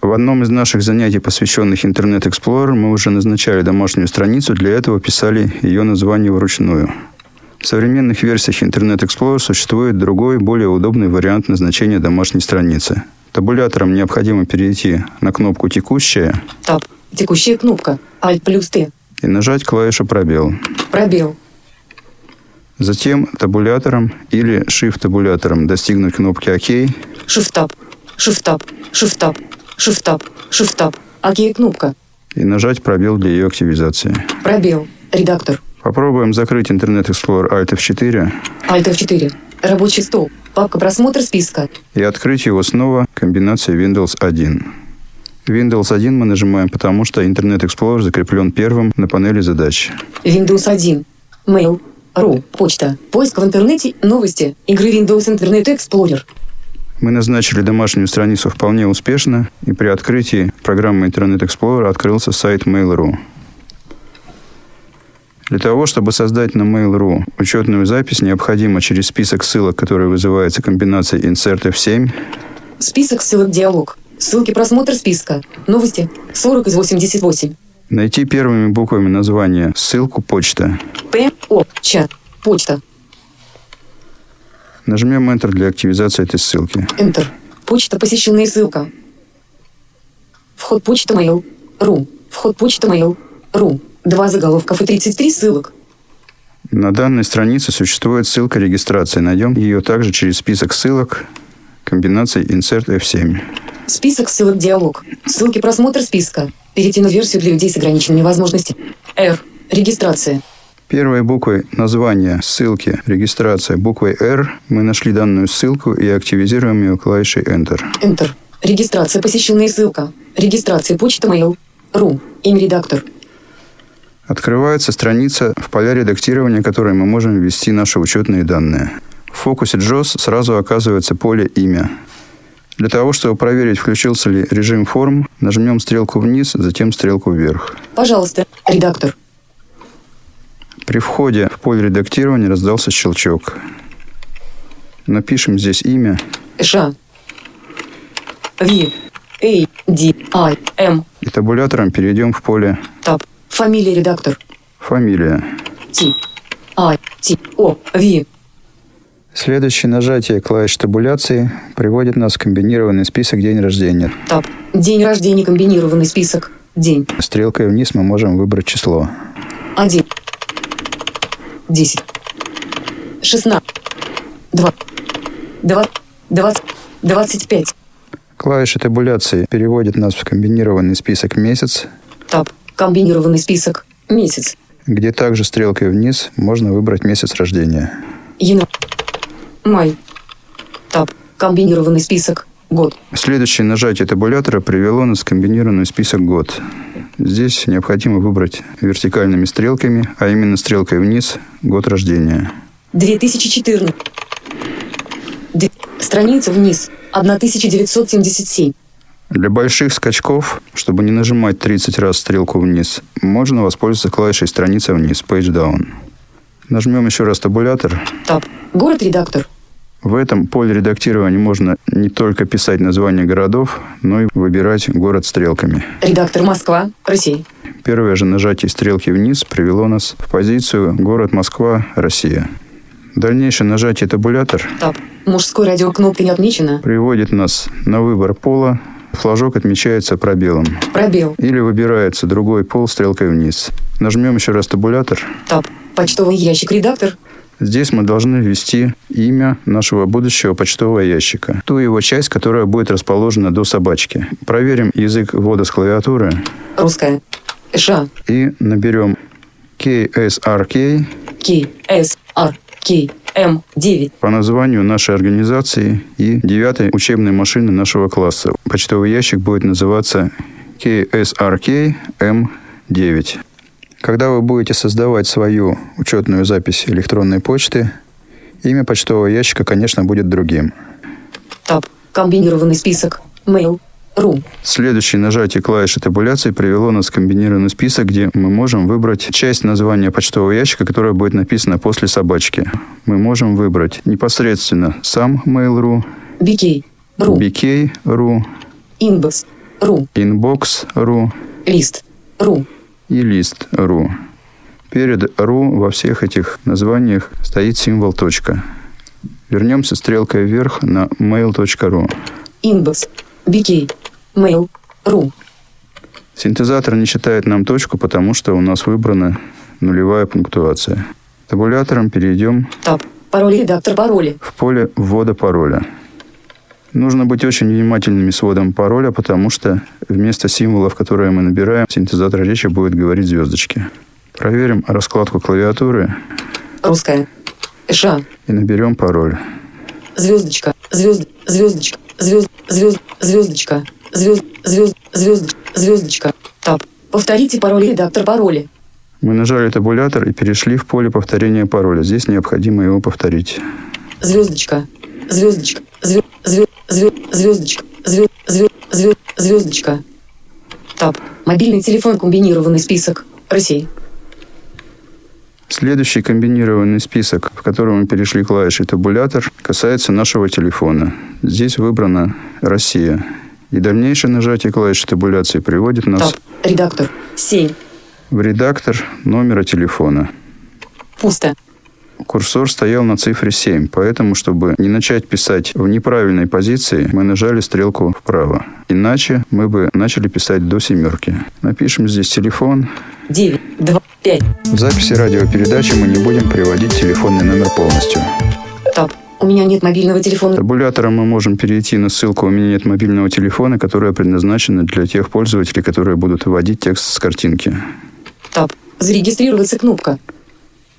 В 0.02 0.12
одном 0.12 0.42
из 0.42 0.50
наших 0.50 0.82
занятий, 0.82 1.18
посвященных 1.18 1.82
Internet 1.86 2.24
Explorer, 2.28 2.74
мы 2.74 2.90
уже 2.90 3.08
назначали 3.08 3.62
домашнюю 3.62 4.06
страницу, 4.06 4.52
для 4.52 4.72
этого 4.72 5.00
писали 5.00 5.50
ее 5.62 5.82
название 5.82 6.30
вручную. 6.30 6.92
В 7.58 7.66
современных 7.66 8.22
версиях 8.22 8.62
Internet 8.62 8.98
Explorer 8.98 9.38
существует 9.38 9.96
другой, 9.96 10.36
более 10.36 10.68
удобный 10.68 11.08
вариант 11.08 11.48
назначения 11.48 12.00
домашней 12.00 12.42
страницы. 12.42 13.04
Табулятором 13.32 13.94
необходимо 13.94 14.44
перейти 14.44 15.04
на 15.22 15.32
кнопку 15.32 15.70
«Текущая» 15.70 16.42
Таб. 16.66 16.84
Текущая 17.14 17.56
кнопка. 17.56 17.98
Alt 18.20 18.42
плюс 18.42 18.68
Т. 18.68 18.90
и 19.22 19.26
нажать 19.26 19.64
клавишу 19.64 20.04
«Пробел». 20.04 20.52
Пробел. 20.90 21.34
Затем 22.78 23.26
табулятором 23.38 24.12
или 24.30 24.64
shift-табулятором 24.66 25.66
достигнуть 25.66 26.14
кнопки 26.14 26.50
«Ок» 26.50 26.60
Shift-таб. 27.26 27.72
Shift-таб. 28.18 28.62
Shift-таб. 28.92 29.36
Shift-таб. 29.78 30.22
Shift-таб. 30.50 30.94
Окей, 31.20 31.54
кнопка. 31.54 31.94
и 32.34 32.44
нажать 32.44 32.82
пробел 32.82 33.16
для 33.16 33.30
ее 33.30 33.46
активизации. 33.46 34.14
Пробел. 34.42 34.88
Редактор. 35.12 35.62
Попробуем 35.82 36.34
закрыть 36.34 36.70
Internet 36.70 37.06
Explorer 37.06 37.48
Alt 37.50 37.70
F4 37.72 38.32
Alt 38.68 38.84
F4. 38.84 39.32
Рабочий 39.62 40.02
стол. 40.02 40.30
Папка 40.54 40.78
просмотр 40.78 41.20
списка. 41.22 41.68
и 41.94 42.02
открыть 42.02 42.46
его 42.46 42.62
снова 42.62 43.06
комбинацией 43.14 43.78
Windows 43.78 44.16
1. 44.18 44.66
Windows 45.46 45.94
1 45.94 46.18
мы 46.18 46.26
нажимаем, 46.26 46.68
потому 46.68 47.04
что 47.04 47.22
Internet 47.22 47.60
Explorer 47.64 48.00
закреплен 48.02 48.50
первым 48.52 48.92
на 48.96 49.06
панели 49.08 49.40
задач. 49.40 49.90
Windows 50.24 50.68
1. 50.68 51.04
Mail. 51.46 51.80
Ру. 52.14 52.42
Почта. 52.52 52.96
Поиск 53.10 53.38
в 53.38 53.44
интернете. 53.44 53.94
Новости. 54.02 54.56
Игры 54.66 54.90
Windows 54.90 55.26
Internet 55.28 55.64
Explorer. 55.64 56.20
Мы 57.00 57.10
назначили 57.10 57.60
домашнюю 57.60 58.06
страницу 58.06 58.48
вполне 58.50 58.86
успешно, 58.86 59.48
и 59.66 59.72
при 59.72 59.88
открытии 59.88 60.52
программы 60.62 61.08
Internet 61.08 61.40
Explorer 61.40 61.88
открылся 61.88 62.32
сайт 62.32 62.66
Mail.ru. 62.66 63.16
Для 65.50 65.58
того, 65.58 65.86
чтобы 65.86 66.12
создать 66.12 66.54
на 66.54 66.62
Mail.ru 66.62 67.24
учетную 67.38 67.84
запись, 67.84 68.22
необходимо 68.22 68.80
через 68.80 69.08
список 69.08 69.44
ссылок, 69.44 69.76
который 69.76 70.06
вызывается 70.06 70.62
комбинацией 70.62 71.24
Insert 71.24 71.62
F7, 71.62 72.10
Список 72.78 73.22
ссылок 73.22 73.50
диалог. 73.50 73.96
Ссылки 74.18 74.52
просмотр 74.52 74.94
списка. 74.94 75.40
Новости. 75.66 76.10
40 76.32 76.68
из 76.68 76.74
88. 76.74 77.54
Найти 77.90 78.24
первыми 78.24 78.68
буквами 78.68 79.08
названия 79.08 79.72
ссылку 79.76 80.22
«Почта». 80.22 80.78
П. 81.10 81.30
О. 81.48 81.64
Чат. 81.80 82.10
Почта. 82.42 82.80
Нажмем 84.86 85.30
Enter 85.30 85.48
для 85.48 85.68
активизации 85.68 86.24
этой 86.24 86.38
ссылки. 86.38 86.86
Enter. 86.98 87.26
Почта 87.64 87.98
посещенная 87.98 88.46
ссылка. 88.46 88.90
Вход 90.56 90.82
почта 90.82 91.14
mail. 91.14 91.44
Ру. 91.78 92.06
Вход 92.30 92.56
почта 92.56 92.88
mail. 92.88 93.16
Ру. 93.52 93.80
Два 94.04 94.28
заголовков 94.28 94.80
и 94.82 94.86
33 94.86 95.30
ссылок. 95.30 95.72
На 96.70 96.92
данной 96.92 97.24
странице 97.24 97.72
существует 97.72 98.26
ссылка 98.26 98.58
регистрации. 98.58 99.20
Найдем 99.20 99.54
ее 99.54 99.80
также 99.80 100.12
через 100.12 100.38
список 100.38 100.72
ссылок 100.72 101.24
комбинацией 101.84 102.46
Insert 102.46 102.86
F7. 102.86 103.40
Список 103.86 104.28
ссылок 104.28 104.58
диалог. 104.58 105.04
Ссылки 105.26 105.60
просмотр 105.60 106.02
списка. 106.02 106.50
Перейти 106.74 107.00
на 107.00 107.08
версию 107.08 107.42
для 107.42 107.52
людей 107.52 107.70
с 107.70 107.76
ограниченными 107.76 108.22
возможностями. 108.22 108.94
R. 109.16 109.38
Регистрация. 109.70 110.42
Первой 110.88 111.22
буквой 111.22 111.64
названия 111.72 112.40
ссылки 112.42 113.00
регистрация 113.06 113.76
буквой 113.76 114.16
R 114.20 114.52
мы 114.68 114.82
нашли 114.82 115.12
данную 115.12 115.48
ссылку 115.48 115.92
и 115.94 116.08
активизируем 116.08 116.82
ее 116.82 116.98
клавишей 116.98 117.42
Enter. 117.42 117.80
Enter. 118.02 118.28
Регистрация 118.62 119.22
посещенная 119.22 119.68
ссылка. 119.68 120.12
Регистрация 120.36 120.98
почта 120.98 121.28
mail. 121.28 121.56
Ру. 121.92 122.20
Имя 122.42 122.60
редактор. 122.60 123.04
Открывается 124.26 124.90
страница, 124.90 125.52
в 125.56 125.70
поля 125.70 125.94
редактирования 125.94 126.62
которой 126.62 126.94
мы 126.94 127.06
можем 127.06 127.40
ввести 127.40 127.72
наши 127.72 127.98
учетные 127.98 128.42
данные. 128.42 128.90
В 129.26 129.36
фокусе 129.36 129.78
JOS 129.78 130.18
сразу 130.18 130.56
оказывается 130.56 131.14
поле 131.14 131.46
«Имя». 131.54 131.90
Для 132.76 132.88
того, 132.88 133.12
чтобы 133.12 133.36
проверить, 133.36 133.78
включился 133.78 134.30
ли 134.30 134.46
режим 134.50 134.84
форм, 134.84 135.28
нажмем 135.40 135.78
стрелку 135.78 136.18
вниз, 136.18 136.52
затем 136.54 136.92
стрелку 136.92 137.30
вверх. 137.32 137.76
Пожалуйста, 137.94 138.46
редактор. 138.66 139.16
При 140.84 140.98
входе 140.98 141.48
в 141.48 141.60
поле 141.60 141.82
редактирования 141.82 142.48
раздался 142.48 142.90
щелчок. 142.90 143.54
Напишем 145.06 145.58
здесь 145.58 145.82
имя. 145.82 146.18
Ша. 146.60 146.94
В. 148.58 148.92
A. 149.42 149.66
D. 149.86 150.14
I. 150.32 150.58
M. 150.76 151.04
И 151.20 151.26
табулятором 151.26 151.90
перейдем 151.90 152.32
в 152.32 152.42
поле 152.42 152.78
Таб. 153.02 153.22
Фамилия 153.48 153.94
редактор. 153.94 154.38
«Фамилия». 154.78 155.42
Т. 155.92 156.12
I. 156.76 156.98
Т. 157.20 157.38
О. 157.56 157.76
В. 157.92 158.26
Следующее 159.34 159.90
нажатие 159.90 160.40
клавиш 160.40 160.76
табуляции 160.76 161.50
приводит 161.74 162.14
нас 162.14 162.34
в 162.34 162.38
комбинированный 162.38 163.04
список 163.04 163.40
день 163.40 163.58
рождения. 163.60 164.12
Таб. 164.28 164.46
День 164.72 165.04
рождения 165.04 165.44
комбинированный 165.44 166.06
список. 166.06 166.52
День. 166.76 167.06
Стрелкой 167.18 167.68
вниз 167.68 167.94
мы 167.94 168.04
можем 168.04 168.38
выбрать 168.38 168.66
число. 168.66 169.08
Один. 169.76 170.04
Десять. 171.68 172.04
Шестнадцать. 173.22 173.68
Два. 174.52 174.72
Два. 175.62 175.84
Двадцать. 176.30 176.64
Двадцать 177.02 177.48
пять. 177.48 177.74
Клавиша 178.36 178.78
табуляции 178.78 179.46
переводит 179.50 179.96
нас 179.96 180.14
в 180.14 180.24
комбинированный 180.24 180.94
список 180.94 181.36
месяц, 181.36 181.86
Таб. 182.28 182.48
Комбинированный 182.76 183.38
список. 183.38 183.84
Месяц. 184.08 184.56
где 184.86 185.12
также 185.12 185.44
стрелкой 185.44 185.90
вниз 185.90 186.30
можно 186.36 186.72
выбрать 186.72 187.04
месяц 187.04 187.34
рождения. 187.34 187.92
Январь. 188.38 188.68
Май. 189.64 189.96
Таб. 190.90 191.10
Комбинированный 191.36 192.00
список. 192.00 192.46
Год. 192.70 192.96
Следующее 193.14 193.64
нажатие 193.66 194.06
табулятора 194.06 194.60
привело 194.60 195.04
нас 195.04 195.20
в 195.20 195.24
комбинированный 195.24 195.86
список 195.86 196.22
год. 196.22 196.60
Здесь 197.18 197.66
необходимо 197.66 198.18
выбрать 198.18 198.62
вертикальными 198.80 199.44
стрелками, 199.44 200.08
а 200.18 200.28
именно 200.28 200.56
стрелкой 200.56 200.98
вниз, 200.98 201.36
год 201.62 201.86
рождения. 201.86 202.50
2014. 202.92 203.94
Д- 205.52 205.70
Страница 206.00 206.50
вниз. 206.52 206.90
1977. 207.12 208.72
Для 209.30 209.50
больших 209.50 209.92
скачков, 209.92 210.60
чтобы 210.74 211.04
не 211.04 211.10
нажимать 211.12 211.58
30 211.60 211.98
раз 211.98 212.18
стрелку 212.18 212.58
вниз, 212.60 213.02
можно 213.22 213.62
воспользоваться 213.62 214.10
клавишей 214.10 214.48
страница 214.48 214.94
вниз, 214.94 215.22
page 215.26 215.50
down. 215.52 215.86
Нажмем 216.68 217.06
еще 217.06 217.24
раз 217.24 217.38
табулятор. 217.38 218.00
Таб. 218.26 218.44
Город 218.72 219.02
редактор. 219.02 219.46
В 220.04 220.16
этом 220.16 220.46
поле 220.46 220.74
редактирования 220.74 221.38
можно 221.38 221.76
не 221.90 222.10
только 222.10 222.44
писать 222.44 222.78
названия 222.78 223.24
городов, 223.24 223.80
но 224.02 224.20
и 224.20 224.28
выбирать 224.34 224.90
город 224.90 225.24
стрелками. 225.24 225.82
Редактор 226.02 226.42
Москва. 226.42 226.90
Россия. 227.06 227.38
Первое 227.84 228.14
же 228.14 228.26
нажатие 228.26 228.68
стрелки 228.68 229.08
вниз 229.08 229.44
привело 229.44 229.88
нас 229.88 230.14
в 230.18 230.30
позицию 230.30 230.94
«Город 230.94 231.32
Москва, 231.32 231.86
Россия». 231.94 232.50
Дальнейшее 233.16 233.66
нажатие 233.66 234.06
табулятор 234.06 234.62
Таб. 234.78 234.94
Мужской 235.24 235.66
радио 235.66 235.90
кнопка 235.90 236.22
не 236.22 236.30
отмечена. 236.30 236.80
приводит 236.82 237.32
нас 237.32 237.68
на 237.86 238.02
выбор 238.02 238.34
пола. 238.34 238.80
Флажок 239.12 239.56
отмечается 239.56 240.18
пробелом. 240.18 240.66
Пробел. 240.92 241.34
Или 241.38 241.60
выбирается 241.60 242.26
другой 242.26 242.64
пол 242.64 242.88
стрелкой 242.88 243.30
вниз. 243.30 243.70
Нажмем 244.00 244.34
еще 244.34 244.52
раз 244.52 244.66
табулятор. 244.66 245.18
Таб. 245.48 245.66
Почтовый 245.94 246.36
ящик 246.36 246.72
редактор. 246.72 247.16
Здесь 247.64 247.92
мы 247.92 248.02
должны 248.02 248.36
ввести 248.36 248.92
имя 249.08 249.56
нашего 249.64 250.04
будущего 250.04 250.52
почтового 250.52 251.00
ящика. 251.00 251.62
Ту 251.64 251.78
его 251.78 251.98
часть, 252.02 252.28
которая 252.28 252.66
будет 252.66 252.90
расположена 252.90 253.54
до 253.54 253.64
собачки. 253.64 254.26
Проверим 254.44 254.90
язык 254.94 255.32
ввода 255.32 255.64
с 255.64 255.70
клавиатуры 255.70 256.30
Русская. 256.76 257.22
Ша. 257.74 258.06
и 258.28 258.52
наберем 258.60 259.16
KSRK 259.78 261.04
К. 261.40 261.68
С. 261.88 262.18
Р. 262.36 262.58
К. 262.80 263.10
М. 263.34 263.62
9. 263.76 264.12
по 264.20 264.28
названию 264.28 264.84
нашей 264.84 265.14
организации 265.14 266.02
и 266.18 266.40
девятой 266.42 266.90
учебной 266.92 267.32
машины 267.32 267.72
нашего 267.72 268.08
класса. 268.08 268.52
Почтовый 268.64 269.10
ящик 269.10 269.40
будет 269.40 269.64
называться 269.64 270.30
KSRK 270.80 271.94
M9. 272.20 273.38
Когда 274.04 274.28
вы 274.28 274.42
будете 274.42 274.74
создавать 274.74 275.26
свою 275.26 275.78
учетную 275.96 276.44
запись 276.44 276.84
электронной 276.86 277.40
почты, 277.40 277.90
имя 278.62 278.84
почтового 278.84 279.28
ящика, 279.28 279.64
конечно, 279.64 280.04
будет 280.04 280.28
другим. 280.28 280.74
Таб. 281.64 281.86
Комбинированный 282.12 282.74
список. 282.74 283.22
Mail. 283.46 283.80
Ру. 284.14 284.42
Следующее 284.62 285.20
нажатие 285.20 285.62
клавиши 285.62 286.00
табуляции 286.00 286.50
привело 286.50 286.90
нас 286.90 287.06
в 287.06 287.12
комбинированный 287.12 287.70
список, 287.70 288.04
где 288.04 288.28
мы 288.34 288.50
можем 288.50 288.88
выбрать 288.88 289.26
часть 289.30 289.64
названия 289.64 290.10
почтового 290.10 290.50
ящика, 290.50 290.84
которая 290.84 291.14
будет 291.14 291.32
написана 291.32 291.78
после 291.78 292.06
собачки. 292.06 292.70
Мы 293.06 293.16
можем 293.16 293.56
выбрать 293.56 294.02
непосредственно 294.04 294.96
сам 295.02 295.42
Mail.ru. 295.46 296.04
BK.ru, 296.40 298.42
Inbox. 299.00 299.46
Ру. 299.80 300.08
Inbox.ru 300.14 301.30
Лист. 301.64 302.04
Ру. 303.08 303.14
и 303.16 303.22
List.ru. 303.22 304.10
Перед 304.90 305.22
.ru 305.40 305.78
во 305.78 305.90
всех 305.90 306.22
этих 306.22 306.58
названиях 306.64 307.30
стоит 307.42 307.76
символ 307.76 308.12
«точка». 308.12 308.62
Вернемся 309.50 309.94
стрелкой 309.94 310.44
вверх 310.44 310.82
на 310.82 311.06
mail.ru. 311.18 312.10
Inbox. 312.62 313.08
BK. 313.46 313.92
Mail. 314.34 314.68
Ру. 315.04 315.32
Синтезатор 316.34 316.94
не 316.94 317.06
считает 317.06 317.46
нам 317.46 317.64
точку, 317.64 317.98
потому 317.98 318.34
что 318.34 318.54
у 318.54 318.60
нас 318.60 318.86
выбрана 318.86 319.38
нулевая 319.80 320.26
пунктуация. 320.26 321.06
Табулятором 321.46 322.10
перейдем 322.10 322.68
Таб. 322.82 323.02
Пароль 323.30 323.58
редактор 323.58 323.94
пароля. 323.94 324.34
в 324.40 324.54
поле 324.54 324.90
ввода 324.96 325.34
пароля. 325.34 325.84
Нужно 326.94 327.26
быть 327.26 327.44
очень 327.44 327.66
внимательными 327.66 328.30
с 328.30 328.40
вводом 328.40 328.72
пароля, 328.72 329.10
потому 329.10 329.50
что 329.50 329.82
вместо 330.08 330.48
символов, 330.48 330.94
которые 330.94 331.32
мы 331.32 331.42
набираем, 331.42 331.86
синтезатор 331.88 332.42
речи 332.42 332.68
будет 332.68 332.94
говорить 332.94 333.26
звездочки. 333.26 333.86
Проверим 334.32 334.84
раскладку 334.86 335.40
клавиатуры 335.40 336.14
Русская. 336.84 337.26
Ша. 337.90 338.22
и 338.46 338.52
наберем 338.52 338.94
пароль. 338.94 339.36
Звездочка. 340.14 340.72
Звезд. 340.92 341.28
Звездочка. 341.46 341.98
Звезд. 342.18 342.48
Звезд. 342.68 342.98
Звездочка. 343.20 343.82
Звезд. 344.12 344.44
Звезд. 344.62 344.96
Звездочка. 345.12 345.58
Звездочка. 345.74 346.32
Таб. 346.60 346.80
Повторите 347.10 347.58
пароль 347.58 347.88
редактор 347.88 348.22
пароля. 348.22 348.66
Мы 349.20 349.34
нажали 349.34 349.68
табулятор 349.68 350.28
и 350.28 350.32
перешли 350.32 350.76
в 350.76 350.86
поле 350.86 351.10
повторения 351.10 351.66
пароля. 351.66 352.04
Здесь 352.04 352.28
необходимо 352.28 352.84
его 352.84 353.00
повторить. 353.00 353.60
Звездочка. 354.20 354.86
Звездочка. 355.28 355.82
Звезд. 356.02 356.24
Звезд. 356.44 356.73
Звезд. 356.88 357.14
Звездочка. 357.32 357.84
Звезд. 358.04 358.30
Звезд. 358.46 358.72
Звезд. 358.90 359.18
Звездочка. 359.36 360.02
Таб. 360.98 361.16
Мобильный 361.44 361.82
телефон 361.82 362.18
комбинированный 362.18 362.78
список. 362.78 363.24
Россия. 363.48 363.86
Следующий 365.68 366.22
комбинированный 366.22 367.00
список, 367.00 367.50
в 367.54 367.62
котором 367.62 368.00
мы 368.00 368.06
перешли 368.06 368.44
клавишей 368.44 368.86
табулятор, 368.86 369.50
касается 369.60 370.12
нашего 370.12 370.48
телефона. 370.48 371.14
Здесь 371.42 371.78
выбрана 371.78 372.36
Россия. 372.60 373.24
И 373.70 373.80
дальнейшее 373.80 374.30
нажатие 374.30 374.72
клавиши 374.72 375.06
табуляции 375.06 375.58
приводит 375.58 376.06
нас 376.06 376.32
Таб. 376.32 376.40
Редактор. 376.62 377.10
7. 377.34 377.70
в 378.30 378.40
редактор 378.40 378.96
номера 379.24 379.64
телефона. 379.64 380.30
Пусто. 381.20 381.54
Курсор 382.26 382.70
стоял 382.70 383.04
на 383.04 383.16
цифре 383.16 383.50
7, 383.50 383.88
поэтому, 383.88 384.34
чтобы 384.34 384.74
не 384.78 384.88
начать 384.88 385.26
писать 385.26 385.72
в 385.74 385.86
неправильной 385.88 386.46
позиции, 386.46 387.08
мы 387.12 387.22
нажали 387.22 387.60
стрелку 387.60 388.14
вправо. 388.18 388.64
Иначе 388.88 389.44
мы 389.50 389.68
бы 389.68 389.90
начали 389.92 390.28
писать 390.28 390.68
до 390.68 390.78
семерки. 390.78 391.34
Напишем 391.62 392.08
здесь 392.08 392.30
телефон. 392.30 392.88
9. 393.28 393.60
2. 393.78 394.00
5. 394.22 394.42
В 394.72 394.78
записи 394.78 395.12
радиопередачи 395.12 395.94
мы 395.94 396.06
не 396.06 396.22
будем 396.22 396.48
приводить 396.48 396.98
телефонный 396.98 397.44
номер 397.44 397.66
полностью. 397.76 398.22
Таб. 398.94 399.12
У 399.40 399.46
меня 399.46 399.64
нет 399.66 399.82
мобильного 399.82 400.20
телефона. 400.22 400.56
Табулятором 400.56 401.16
мы 401.16 401.26
можем 401.26 401.58
перейти 401.58 401.98
на 401.98 402.08
ссылку 402.08 402.46
«У 402.46 402.50
меня 402.50 402.68
нет 402.68 402.86
мобильного 402.86 403.28
телефона», 403.28 403.78
которая 403.78 404.12
предназначена 404.12 404.84
для 404.84 405.06
тех 405.06 405.28
пользователей, 405.28 405.82
которые 405.82 406.16
будут 406.16 406.46
вводить 406.46 406.80
текст 406.80 407.12
с 407.12 407.18
картинки. 407.18 407.76
Таб. 408.52 408.72
Зарегистрироваться 409.00 409.78
кнопка. 409.78 410.18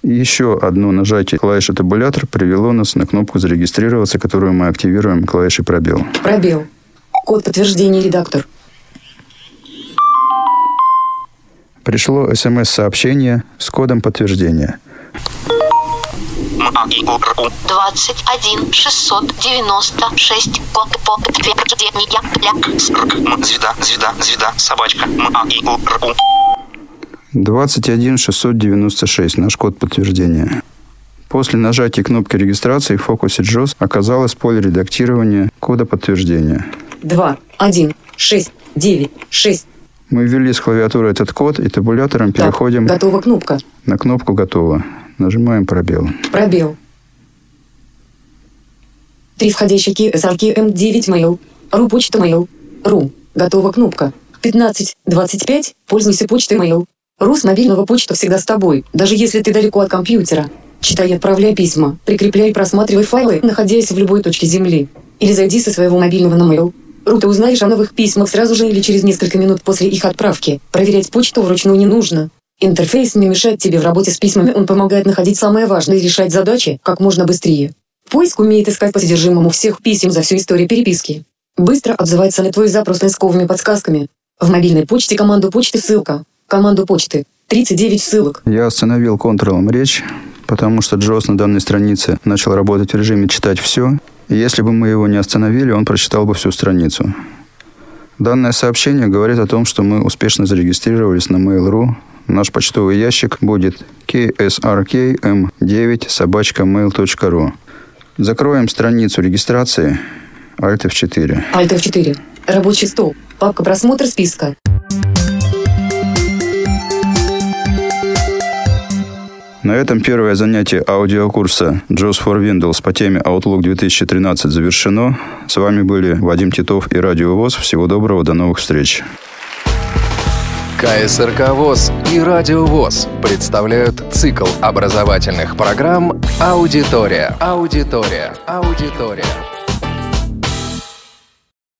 Еще 0.05 0.55
одно 0.61 0.91
нажатие 0.91 1.39
клавиши 1.39 1.73
табулятор 1.73 2.27
привело 2.27 2.71
нас 2.73 2.93
на 2.93 3.07
кнопку 3.07 3.39
«Зарегистрироваться», 3.39 4.19
которую 4.19 4.53
мы 4.53 4.67
активируем 4.67 5.25
клавишей 5.25 5.65
«Пробел». 5.65 6.05
Пробел. 6.21 6.67
Код 7.11 7.43
подтверждения 7.43 8.03
редактор. 8.03 8.45
Пришло 11.83 12.31
СМС-сообщение 12.35 13.43
с 13.57 13.71
кодом 13.71 14.01
подтверждения. 14.01 14.77
МАИОРУ 16.59 17.51
21 17.67 18.71
696 18.71 20.61
код 20.71 20.89
подтверждения 21.03 22.21
ляк 22.43 22.79
срк 22.79 23.15
м 23.15 23.43
звезда 23.43 23.73
звезда 23.81 24.13
звезда 24.21 24.53
собачка 24.57 25.07
МАИОРУ 25.07 26.34
21 27.35 28.17
696, 28.17 29.37
наш 29.37 29.57
код 29.57 29.77
подтверждения. 29.77 30.63
После 31.27 31.59
нажатия 31.59 32.01
кнопки 32.01 32.37
регистрации 32.37 32.95
в 32.95 33.03
фокусе 33.03 33.43
JOS 33.43 33.75
оказалось 33.77 34.35
поле 34.35 34.61
редактирования 34.61 35.49
кода 35.59 35.85
подтверждения. 35.85 36.65
2, 37.03 37.37
1, 37.57 37.95
6, 38.15 38.51
9, 38.75 39.11
6. 39.29 39.65
Мы 40.11 40.25
ввели 40.25 40.53
с 40.53 40.61
клавиатуры 40.61 41.09
этот 41.09 41.33
код 41.33 41.59
и 41.59 41.67
табулятором 41.67 42.31
Так, 42.31 42.45
переходим 42.45 42.85
готова 42.85 43.19
кнопка. 43.19 43.57
на 43.85 43.97
кнопку 43.97 44.33
«Готово». 44.33 44.85
Нажимаем 45.17 45.65
пробел. 45.65 46.09
Пробел. 46.31 46.77
Три 49.37 49.49
входящие 49.51 49.93
SRK 49.93 50.55
M9 50.55 51.09
mail. 51.09 51.39
Ру 51.71 51.89
почта 51.89 52.17
mail. 52.19 52.47
Ру. 52.85 53.11
Готова 53.33 53.73
кнопка. 53.73 54.13
15, 54.41 54.95
25. 55.05 55.75
Пользуйся 55.87 56.27
почтой 56.27 56.57
mail. 56.57 56.85
Ру 57.17 57.37
с 57.37 57.45
мобильного 57.45 57.85
почта 57.85 58.13
всегда 58.13 58.37
с 58.37 58.43
тобой, 58.43 58.83
даже 58.91 59.15
если 59.15 59.41
ты 59.41 59.53
далеко 59.53 59.79
от 59.79 59.89
компьютера. 59.89 60.49
Читай 60.81 61.09
и 61.09 61.13
отправляй 61.13 61.55
письма. 61.55 61.97
Прикрепляй 62.03 62.49
и 62.49 62.53
просматривай 62.53 63.05
файлы, 63.05 63.39
находясь 63.41 63.89
в 63.89 63.97
любой 63.97 64.21
точке 64.21 64.47
Земли. 64.47 64.89
Или 65.21 65.31
зайди 65.31 65.61
со 65.61 65.71
своего 65.71 65.97
мобильного 65.97 66.35
на 66.35 66.43
mail. 66.43 66.73
Ру 67.05 67.19
ты 67.19 67.27
узнаешь 67.29 67.63
о 67.63 67.67
новых 67.67 67.93
письмах 67.93 68.29
сразу 68.29 68.53
же 68.53 68.67
или 68.67 68.81
через 68.81 69.03
несколько 69.03 69.37
минут 69.37 69.61
после 69.61 69.87
их 69.87 70.03
отправки. 70.03 70.59
Проверять 70.73 71.09
почту 71.09 71.41
вручную 71.41 71.77
не 71.77 71.85
нужно. 71.85 72.31
Интерфейс 72.59 73.15
не 73.15 73.29
мешает 73.29 73.59
тебе 73.59 73.79
в 73.79 73.83
работе 73.83 74.11
с 74.11 74.17
письмами, 74.17 74.51
он 74.51 74.65
помогает 74.65 75.05
находить 75.05 75.37
самое 75.37 75.67
важное 75.67 75.95
и 75.95 76.01
решать 76.01 76.33
задачи 76.33 76.81
как 76.83 76.99
можно 76.99 77.23
быстрее. 77.23 77.71
Поиск 78.09 78.39
умеет 78.39 78.67
искать 78.67 78.91
по 78.91 78.99
содержимому 78.99 79.51
всех 79.51 79.81
писем 79.81 80.11
за 80.11 80.21
всю 80.21 80.35
историю 80.35 80.67
переписки. 80.67 81.23
Быстро 81.55 81.93
отзывается 81.93 82.43
на 82.43 82.51
твой 82.51 82.67
запрос 82.67 82.99
поисковыми 82.99 83.47
подсказками. 83.47 84.09
В 84.37 84.49
мобильной 84.49 84.85
почте 84.85 85.15
команду 85.15 85.49
почты 85.49 85.79
ссылка. 85.79 86.25
Команду 86.47 86.85
почты. 86.85 87.25
39 87.47 88.01
ссылок. 88.01 88.41
Я 88.45 88.67
остановил 88.67 89.17
контролом 89.17 89.69
речь, 89.69 90.03
потому 90.47 90.81
что 90.81 90.97
JOS 90.97 91.25
на 91.27 91.37
данной 91.37 91.61
странице 91.61 92.17
начал 92.23 92.55
работать 92.55 92.93
в 92.93 92.97
режиме 92.97 93.27
«читать 93.27 93.59
все». 93.59 93.97
И 94.29 94.35
если 94.35 94.63
бы 94.63 94.71
мы 94.71 94.87
его 94.87 95.07
не 95.07 95.17
остановили, 95.17 95.71
он 95.71 95.85
прочитал 95.85 96.25
бы 96.25 96.33
всю 96.33 96.51
страницу. 96.51 97.13
Данное 98.17 98.53
сообщение 98.53 99.07
говорит 99.07 99.39
о 99.39 99.45
том, 99.45 99.65
что 99.65 99.83
мы 99.83 100.03
успешно 100.03 100.45
зарегистрировались 100.45 101.29
на 101.29 101.37
Mail.ru. 101.37 101.89
Наш 102.27 102.51
почтовый 102.51 102.97
ящик 102.97 103.37
будет 103.41 103.83
ksrkm9 104.07 106.09
собачка 106.09 106.63
mail.ru. 106.63 107.51
Закроем 108.17 108.69
страницу 108.69 109.21
регистрации 109.21 109.99
Alt 110.57 110.85
F4. 110.85 111.43
Alt 111.53 111.69
F4. 111.69 112.17
Рабочий 112.47 112.87
стол. 112.87 113.15
Папка 113.37 113.63
просмотр 113.63 114.07
списка. 114.07 114.55
На 119.65 119.71
этом 119.71 119.99
первое 119.99 120.35
занятие 120.35 120.83
аудиокурса 120.87 121.81
JOS 121.89 122.23
for 122.23 122.39
Windows 122.39 122.83
по 122.83 122.93
теме 122.93 123.19
Outlook 123.25 123.61
2013 123.61 124.51
завершено. 124.51 125.17
С 125.47 125.57
вами 125.57 125.81
были 125.81 126.13
Вадим 126.13 126.51
Титов 126.51 126.93
и 126.93 126.99
Радио 126.99 127.35
ВОЗ. 127.35 127.55
Всего 127.55 127.87
доброго, 127.87 128.23
до 128.23 128.35
новых 128.35 128.59
встреч. 128.59 129.01
КСРК 130.77 131.49
ВОЗ 131.49 131.91
и 132.13 132.19
Радио 132.19 132.63
ВОЗ 132.63 133.07
представляют 133.23 134.03
цикл 134.13 134.45
образовательных 134.61 135.57
программ 135.57 136.21
«Аудитория». 136.39 137.35
Аудитория. 137.39 138.35
Аудитория. 138.45 139.23